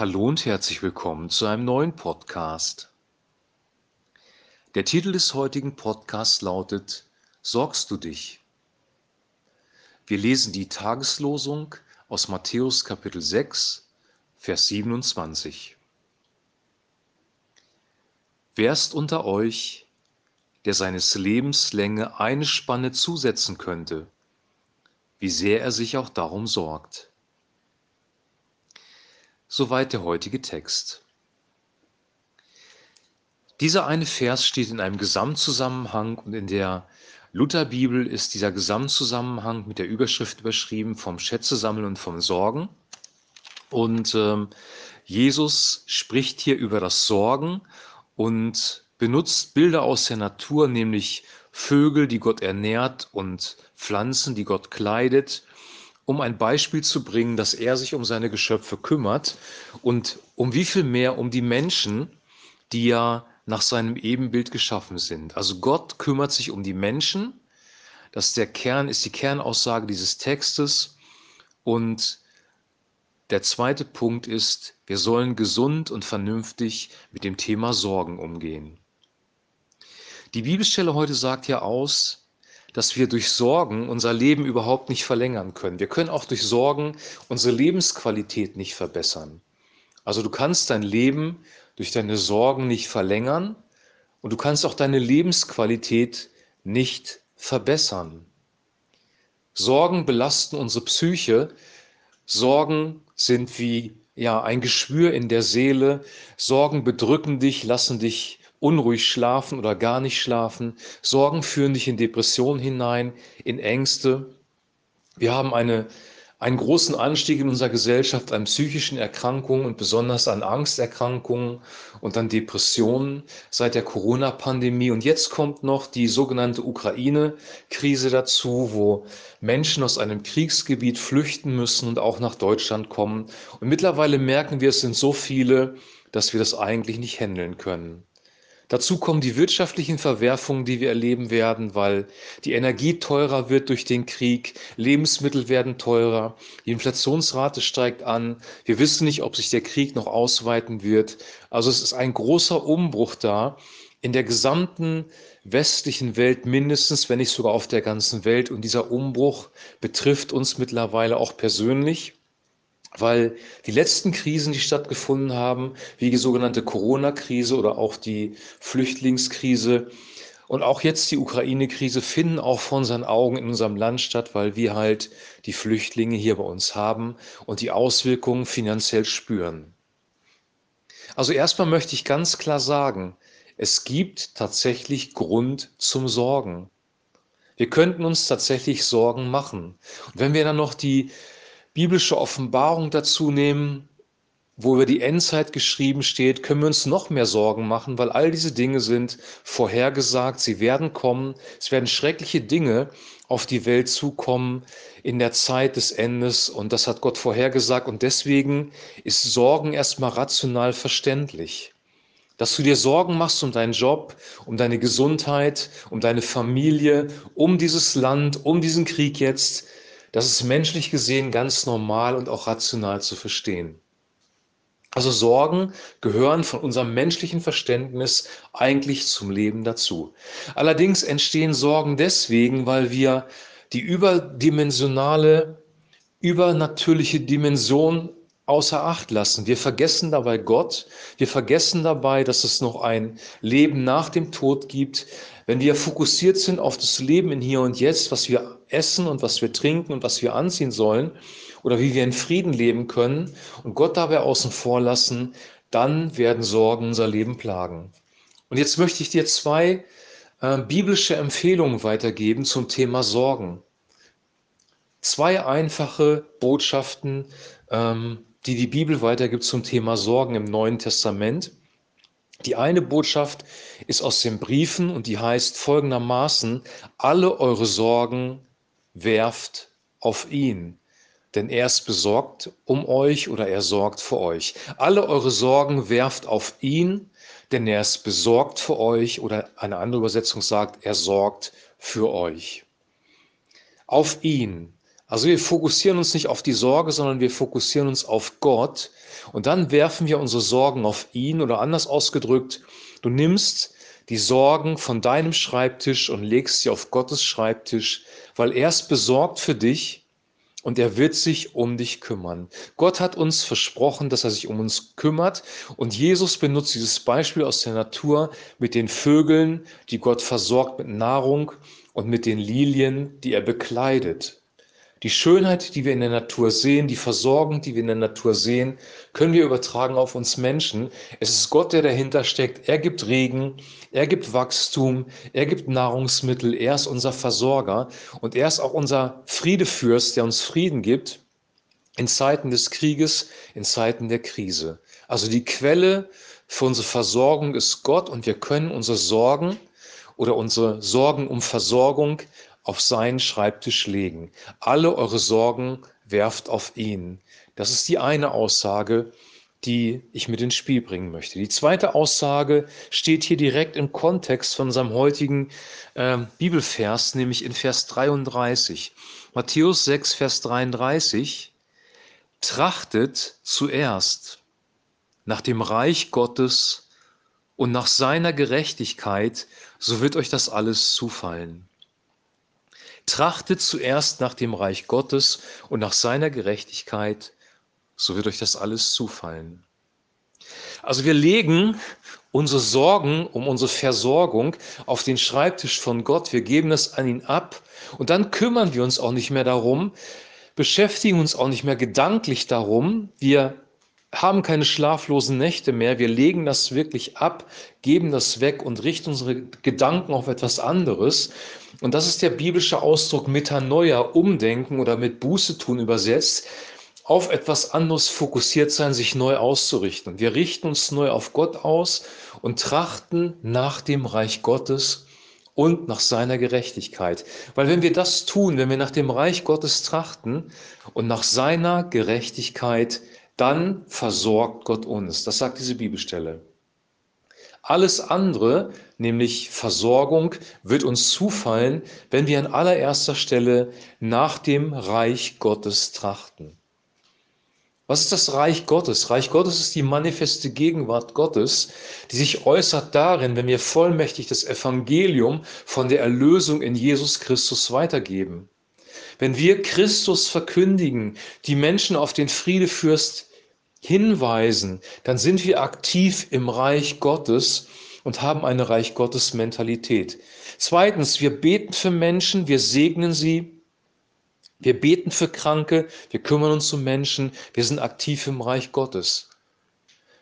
[0.00, 2.90] Hallo und herzlich willkommen zu einem neuen Podcast.
[4.74, 7.04] Der Titel des heutigen Podcasts lautet
[7.42, 8.40] Sorgst du dich?
[10.06, 11.74] Wir lesen die Tageslosung
[12.08, 13.90] aus Matthäus Kapitel 6,
[14.38, 15.76] Vers 27.
[18.56, 19.86] Wer ist unter euch,
[20.64, 24.06] der seines Lebens Länge eine Spanne zusetzen könnte,
[25.18, 27.09] wie sehr er sich auch darum sorgt?
[29.52, 31.02] Soweit der heutige Text.
[33.58, 36.86] Dieser eine Vers steht in einem Gesamtzusammenhang und in der
[37.32, 42.68] Lutherbibel ist dieser Gesamtzusammenhang mit der Überschrift überschrieben vom Schätze sammeln und vom Sorgen.
[43.70, 44.50] Und ähm,
[45.04, 47.60] Jesus spricht hier über das Sorgen
[48.14, 54.70] und benutzt Bilder aus der Natur, nämlich Vögel, die Gott ernährt und Pflanzen, die Gott
[54.70, 55.42] kleidet
[56.10, 59.36] um ein Beispiel zu bringen, dass er sich um seine Geschöpfe kümmert
[59.80, 62.10] und um wie viel mehr um die Menschen,
[62.72, 65.36] die ja nach seinem Ebenbild geschaffen sind.
[65.36, 67.38] Also Gott kümmert sich um die Menschen.
[68.10, 70.96] Das ist der Kern, ist die Kernaussage dieses Textes.
[71.62, 72.18] Und
[73.30, 78.80] der zweite Punkt ist, wir sollen gesund und vernünftig mit dem Thema Sorgen umgehen.
[80.34, 82.19] Die Bibelstelle heute sagt ja aus,
[82.72, 85.80] dass wir durch Sorgen unser Leben überhaupt nicht verlängern können.
[85.80, 86.96] Wir können auch durch Sorgen
[87.28, 89.40] unsere Lebensqualität nicht verbessern.
[90.04, 91.44] Also du kannst dein Leben
[91.76, 93.56] durch deine Sorgen nicht verlängern
[94.20, 96.30] und du kannst auch deine Lebensqualität
[96.64, 98.26] nicht verbessern.
[99.54, 101.54] Sorgen belasten unsere Psyche.
[102.24, 106.04] Sorgen sind wie ja ein Geschwür in der Seele.
[106.36, 110.76] Sorgen bedrücken dich, lassen dich unruhig schlafen oder gar nicht schlafen.
[111.02, 114.34] Sorgen führen dich in Depressionen hinein, in Ängste.
[115.16, 115.86] Wir haben eine,
[116.38, 121.60] einen großen Anstieg in unserer Gesellschaft an psychischen Erkrankungen und besonders an Angsterkrankungen
[122.00, 124.90] und an Depressionen seit der Corona-Pandemie.
[124.90, 129.06] Und jetzt kommt noch die sogenannte Ukraine-Krise dazu, wo
[129.40, 133.26] Menschen aus einem Kriegsgebiet flüchten müssen und auch nach Deutschland kommen.
[133.60, 135.76] Und mittlerweile merken wir, es sind so viele,
[136.12, 138.02] dass wir das eigentlich nicht handeln können.
[138.70, 142.06] Dazu kommen die wirtschaftlichen Verwerfungen, die wir erleben werden, weil
[142.44, 148.40] die Energie teurer wird durch den Krieg, Lebensmittel werden teurer, die Inflationsrate steigt an.
[148.64, 151.18] Wir wissen nicht, ob sich der Krieg noch ausweiten wird.
[151.50, 153.56] Also es ist ein großer Umbruch da
[154.02, 155.04] in der gesamten
[155.42, 158.52] westlichen Welt mindestens, wenn nicht sogar auf der ganzen Welt.
[158.52, 159.50] Und dieser Umbruch
[159.80, 162.19] betrifft uns mittlerweile auch persönlich
[162.98, 163.36] weil
[163.66, 169.90] die letzten Krisen, die stattgefunden haben, wie die sogenannte Corona-Krise oder auch die Flüchtlingskrise
[170.48, 174.56] und auch jetzt die Ukraine-Krise, finden auch vor unseren Augen in unserem Land statt, weil
[174.56, 175.10] wir halt
[175.46, 179.72] die Flüchtlinge hier bei uns haben und die Auswirkungen finanziell spüren.
[181.14, 183.16] Also erstmal möchte ich ganz klar sagen,
[183.56, 186.70] es gibt tatsächlich Grund zum Sorgen.
[187.56, 189.78] Wir könnten uns tatsächlich Sorgen machen.
[190.06, 191.10] Und wenn wir dann noch die
[191.80, 193.88] biblische Offenbarung dazu nehmen,
[194.58, 198.30] wo über die Endzeit geschrieben steht, können wir uns noch mehr Sorgen machen, weil all
[198.30, 202.90] diese Dinge sind vorhergesagt, sie werden kommen, es werden schreckliche Dinge
[203.28, 204.66] auf die Welt zukommen
[205.02, 206.50] in der Zeit des Endes.
[206.50, 207.88] Und das hat Gott vorhergesagt.
[207.88, 211.72] Und deswegen ist Sorgen erstmal rational verständlich.
[212.36, 217.56] Dass du dir Sorgen machst um deinen Job, um deine Gesundheit, um deine Familie, um
[217.56, 219.64] dieses Land, um diesen Krieg jetzt,
[220.12, 223.80] das ist menschlich gesehen ganz normal und auch rational zu verstehen.
[224.92, 230.14] Also Sorgen gehören von unserem menschlichen Verständnis eigentlich zum Leben dazu.
[230.56, 233.28] Allerdings entstehen Sorgen deswegen, weil wir
[233.72, 235.62] die überdimensionale,
[236.20, 238.10] übernatürliche Dimension
[238.50, 239.46] außer Acht lassen.
[239.46, 240.86] Wir vergessen dabei Gott.
[241.16, 245.06] Wir vergessen dabei, dass es noch ein Leben nach dem Tod gibt.
[245.46, 249.22] Wenn wir fokussiert sind auf das Leben in hier und jetzt, was wir essen und
[249.22, 251.12] was wir trinken und was wir anziehen sollen
[251.62, 255.34] oder wie wir in Frieden leben können und Gott dabei außen vor lassen,
[255.70, 257.92] dann werden Sorgen unser Leben plagen.
[258.48, 259.84] Und jetzt möchte ich dir zwei
[260.40, 263.62] äh, biblische Empfehlungen weitergeben zum Thema Sorgen.
[265.00, 267.26] Zwei einfache Botschaften,
[267.70, 271.52] ähm, die die Bibel weitergibt zum Thema Sorgen im Neuen Testament.
[272.46, 273.44] Die eine Botschaft
[273.86, 276.62] ist aus den Briefen und die heißt folgendermaßen,
[276.96, 278.40] alle eure Sorgen
[278.94, 279.68] werft
[280.00, 280.78] auf ihn,
[281.34, 284.54] denn er ist besorgt um euch oder er sorgt für euch.
[284.78, 287.10] Alle eure Sorgen werft auf ihn,
[287.52, 292.64] denn er ist besorgt für euch oder eine andere Übersetzung sagt, er sorgt für euch.
[293.86, 294.72] Auf ihn,
[295.10, 298.90] Also wir fokussieren uns nicht auf die Sorge, sondern wir fokussieren uns auf Gott
[299.32, 302.62] und dann werfen wir unsere Sorgen auf ihn oder anders ausgedrückt,
[303.02, 303.74] du nimmst
[304.08, 308.04] die Sorgen von deinem Schreibtisch und legst sie auf Gottes Schreibtisch,
[308.36, 310.06] weil er ist besorgt für dich
[310.62, 312.48] und er wird sich um dich kümmern.
[312.76, 315.42] Gott hat uns versprochen, dass er sich um uns kümmert
[315.76, 318.30] und Jesus benutzt dieses Beispiel aus der Natur
[318.60, 321.50] mit den Vögeln, die Gott versorgt mit Nahrung
[321.94, 324.39] und mit den Lilien, die er bekleidet.
[325.02, 328.34] Die Schönheit, die wir in der Natur sehen, die Versorgung, die wir in der Natur
[328.34, 328.76] sehen,
[329.14, 330.90] können wir übertragen auf uns Menschen.
[331.20, 332.68] Es ist Gott, der dahinter steckt.
[332.68, 333.56] Er gibt Regen,
[333.92, 337.88] er gibt Wachstum, er gibt Nahrungsmittel, er ist unser Versorger
[338.20, 341.20] und er ist auch unser Friedefürst, der uns Frieden gibt
[341.96, 344.80] in Zeiten des Krieges, in Zeiten der Krise.
[345.08, 346.10] Also die Quelle
[346.46, 349.56] für unsere Versorgung ist Gott und wir können unsere Sorgen
[350.18, 352.20] oder unsere Sorgen um Versorgung
[352.62, 354.32] auf seinen Schreibtisch legen.
[354.60, 357.20] Alle eure Sorgen werft auf ihn.
[357.54, 359.12] Das ist die eine Aussage,
[359.64, 361.38] die ich mit ins Spiel bringen möchte.
[361.38, 365.50] Die zweite Aussage steht hier direkt im Kontext von unserem heutigen
[365.94, 368.92] äh, Bibelvers, nämlich in Vers 33.
[369.34, 371.52] Matthäus 6, Vers 33.
[372.40, 374.38] Trachtet zuerst
[375.26, 376.88] nach dem Reich Gottes
[377.56, 379.46] und nach seiner Gerechtigkeit,
[379.78, 381.68] so wird euch das alles zufallen.
[383.06, 387.32] Trachtet zuerst nach dem Reich Gottes und nach seiner Gerechtigkeit,
[387.96, 389.64] so wird euch das alles zufallen.
[390.82, 391.78] Also wir legen
[392.32, 394.56] unsere Sorgen um unsere Versorgung
[394.86, 397.62] auf den Schreibtisch von Gott, wir geben das an ihn ab
[397.98, 399.92] und dann kümmern wir uns auch nicht mehr darum,
[400.54, 403.62] beschäftigen uns auch nicht mehr gedanklich darum, wir
[404.12, 407.44] haben keine schlaflosen Nächte mehr, wir legen das wirklich ab,
[407.82, 411.30] geben das weg und richten unsere Gedanken auf etwas anderes.
[411.80, 416.46] Und das ist der biblische Ausdruck Metanoia, Umdenken oder mit Buße tun übersetzt,
[417.04, 420.18] auf etwas anderes fokussiert sein, sich neu auszurichten.
[420.18, 422.04] Wir richten uns neu auf Gott aus
[422.42, 425.06] und trachten nach dem Reich Gottes
[425.54, 427.24] und nach seiner Gerechtigkeit.
[427.54, 430.52] Weil wenn wir das tun, wenn wir nach dem Reich Gottes trachten
[430.94, 433.00] und nach seiner Gerechtigkeit,
[433.36, 435.24] dann versorgt Gott uns.
[435.24, 436.40] Das sagt diese Bibelstelle.
[437.62, 445.38] Alles andere, nämlich Versorgung, wird uns zufallen, wenn wir an allererster Stelle nach dem Reich
[445.38, 446.56] Gottes trachten.
[447.86, 449.10] Was ist das Reich Gottes?
[449.10, 451.70] Reich Gottes ist die manifeste Gegenwart Gottes,
[452.12, 457.72] die sich äußert darin, wenn wir vollmächtig das Evangelium von der Erlösung in Jesus Christus
[457.72, 458.48] weitergeben.
[459.20, 463.28] Wenn wir Christus verkündigen, die Menschen auf den Friedefürst
[463.82, 467.68] hinweisen, dann sind wir aktiv im Reich Gottes
[468.02, 470.18] und haben eine Reich Gottes Mentalität.
[470.56, 473.60] Zweitens, wir beten für Menschen, wir segnen sie,
[474.58, 479.28] wir beten für Kranke, wir kümmern uns um Menschen, wir sind aktiv im Reich Gottes.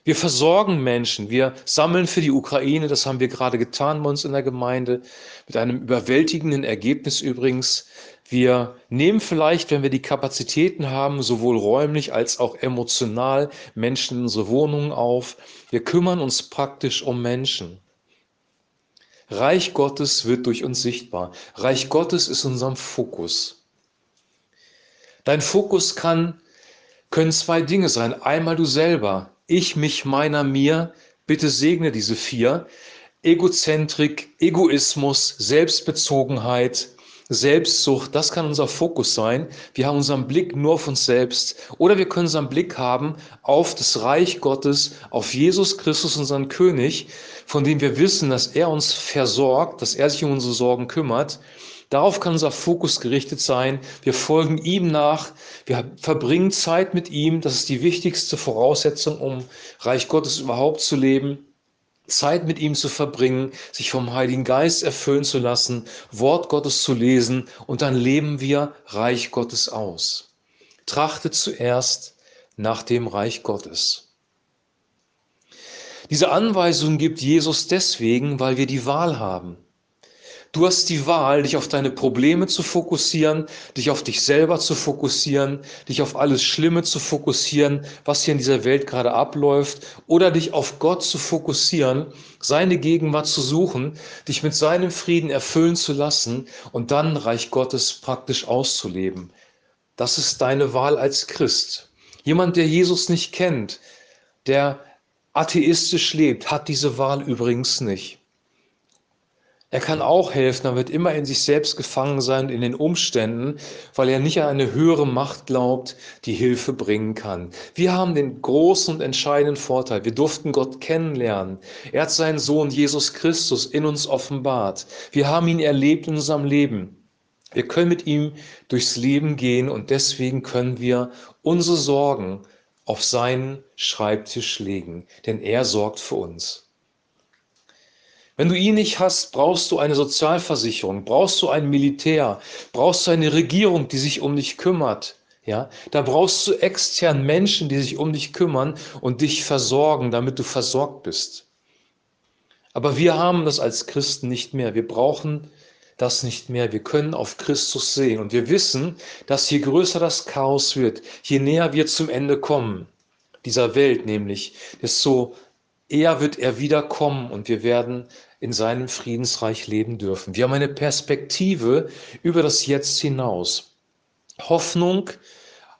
[0.09, 4.25] Wir versorgen Menschen, wir sammeln für die Ukraine, das haben wir gerade getan bei uns
[4.25, 5.03] in der Gemeinde,
[5.47, 7.85] mit einem überwältigenden Ergebnis übrigens.
[8.27, 14.23] Wir nehmen vielleicht, wenn wir die Kapazitäten haben, sowohl räumlich als auch emotional Menschen in
[14.23, 15.37] unsere Wohnungen auf.
[15.69, 17.79] Wir kümmern uns praktisch um Menschen.
[19.29, 21.33] Reich Gottes wird durch uns sichtbar.
[21.57, 23.67] Reich Gottes ist unserem Fokus.
[25.25, 26.41] Dein Fokus kann,
[27.11, 28.15] können zwei Dinge sein.
[28.23, 30.93] Einmal du selber, ich, mich, meiner, mir.
[31.26, 32.69] Bitte segne diese vier.
[33.23, 36.90] Egozentrik, Egoismus, Selbstbezogenheit,
[37.31, 39.49] Selbstsucht, das kann unser Fokus sein.
[39.75, 43.75] Wir haben unseren Blick nur auf uns selbst oder wir können unseren Blick haben auf
[43.75, 47.09] das Reich Gottes, auf Jesus Christus, unseren König,
[47.45, 51.38] von dem wir wissen, dass er uns versorgt, dass er sich um unsere Sorgen kümmert.
[51.90, 53.80] Darauf kann unser Fokus gerichtet sein.
[54.02, 55.33] Wir folgen ihm nach.
[55.64, 57.40] Wir verbringen Zeit mit ihm.
[57.40, 59.45] Das ist die wichtigste Voraussetzung, um
[59.80, 61.47] Reich Gottes überhaupt zu leben.
[62.07, 66.95] Zeit mit ihm zu verbringen, sich vom Heiligen Geist erfüllen zu lassen, Wort Gottes zu
[66.95, 70.35] lesen und dann leben wir Reich Gottes aus.
[70.87, 72.16] Trachtet zuerst
[72.57, 74.09] nach dem Reich Gottes.
[76.11, 79.59] Diese Anweisung gibt Jesus deswegen, weil wir die Wahl haben.
[80.52, 84.75] Du hast die Wahl, dich auf deine Probleme zu fokussieren, dich auf dich selber zu
[84.75, 90.31] fokussieren, dich auf alles Schlimme zu fokussieren, was hier in dieser Welt gerade abläuft, oder
[90.31, 92.07] dich auf Gott zu fokussieren,
[92.40, 97.93] seine Gegenwart zu suchen, dich mit seinem Frieden erfüllen zu lassen und dann Reich Gottes
[97.93, 99.31] praktisch auszuleben.
[99.97, 101.90] Das ist deine Wahl als Christ.
[102.25, 103.81] Jemand, der Jesus nicht kennt,
[104.47, 104.81] der
[105.35, 108.19] atheistisch lebt, hat diese Wahl übrigens nicht.
[109.71, 113.59] Er kann auch helfen, er wird immer in sich selbst gefangen sein, in den Umständen,
[113.95, 115.95] weil er nicht an eine höhere Macht glaubt,
[116.25, 117.51] die Hilfe bringen kann.
[117.75, 121.59] Wir haben den großen und entscheidenden Vorteil, wir durften Gott kennenlernen.
[121.93, 124.87] Er hat seinen Sohn Jesus Christus in uns offenbart.
[125.13, 127.07] Wir haben ihn erlebt in unserem Leben.
[127.53, 128.33] Wir können mit ihm
[128.69, 131.11] durchs Leben gehen und deswegen können wir
[131.43, 132.41] unsere Sorgen
[132.87, 136.68] auf seinen Schreibtisch legen, denn er sorgt für uns.
[138.38, 142.40] Wenn du ihn nicht hast, brauchst du eine Sozialversicherung, brauchst du ein Militär,
[142.73, 145.16] brauchst du eine Regierung, die sich um dich kümmert.
[145.45, 150.38] Ja, da brauchst du extern Menschen, die sich um dich kümmern und dich versorgen, damit
[150.38, 151.49] du versorgt bist.
[152.75, 154.73] Aber wir haben das als Christen nicht mehr.
[154.76, 155.50] Wir brauchen
[155.97, 156.71] das nicht mehr.
[156.71, 158.95] Wir können auf Christus sehen und wir wissen,
[159.26, 162.87] dass je größer das Chaos wird, je näher wir zum Ende kommen,
[163.45, 165.35] dieser Welt nämlich, desto
[165.88, 168.09] eher wird er wiederkommen und wir werden
[168.40, 170.37] in seinem Friedensreich leben dürfen.
[170.37, 171.88] Wir haben eine Perspektive
[172.23, 173.76] über das Jetzt hinaus.
[174.40, 175.11] Hoffnung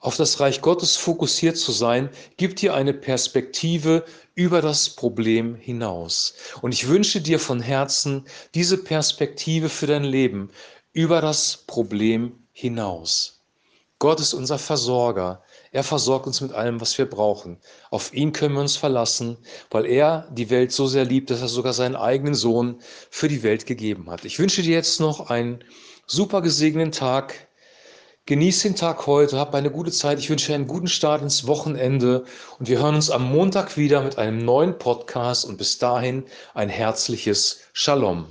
[0.01, 6.35] auf das Reich Gottes fokussiert zu sein, gibt dir eine Perspektive über das Problem hinaus.
[6.61, 8.25] Und ich wünsche dir von Herzen
[8.55, 10.51] diese Perspektive für dein Leben
[10.93, 13.41] über das Problem hinaus.
[13.99, 15.43] Gott ist unser Versorger.
[15.71, 17.57] Er versorgt uns mit allem, was wir brauchen.
[17.91, 19.37] Auf ihn können wir uns verlassen,
[19.69, 23.43] weil er die Welt so sehr liebt, dass er sogar seinen eigenen Sohn für die
[23.43, 24.25] Welt gegeben hat.
[24.25, 25.63] Ich wünsche dir jetzt noch einen
[26.07, 27.47] super gesegneten Tag.
[28.25, 30.19] Genieß den Tag heute, hab eine gute Zeit.
[30.19, 32.25] Ich wünsche dir einen guten Start ins Wochenende
[32.59, 36.69] und wir hören uns am Montag wieder mit einem neuen Podcast und bis dahin ein
[36.69, 38.27] herzliches Shalom.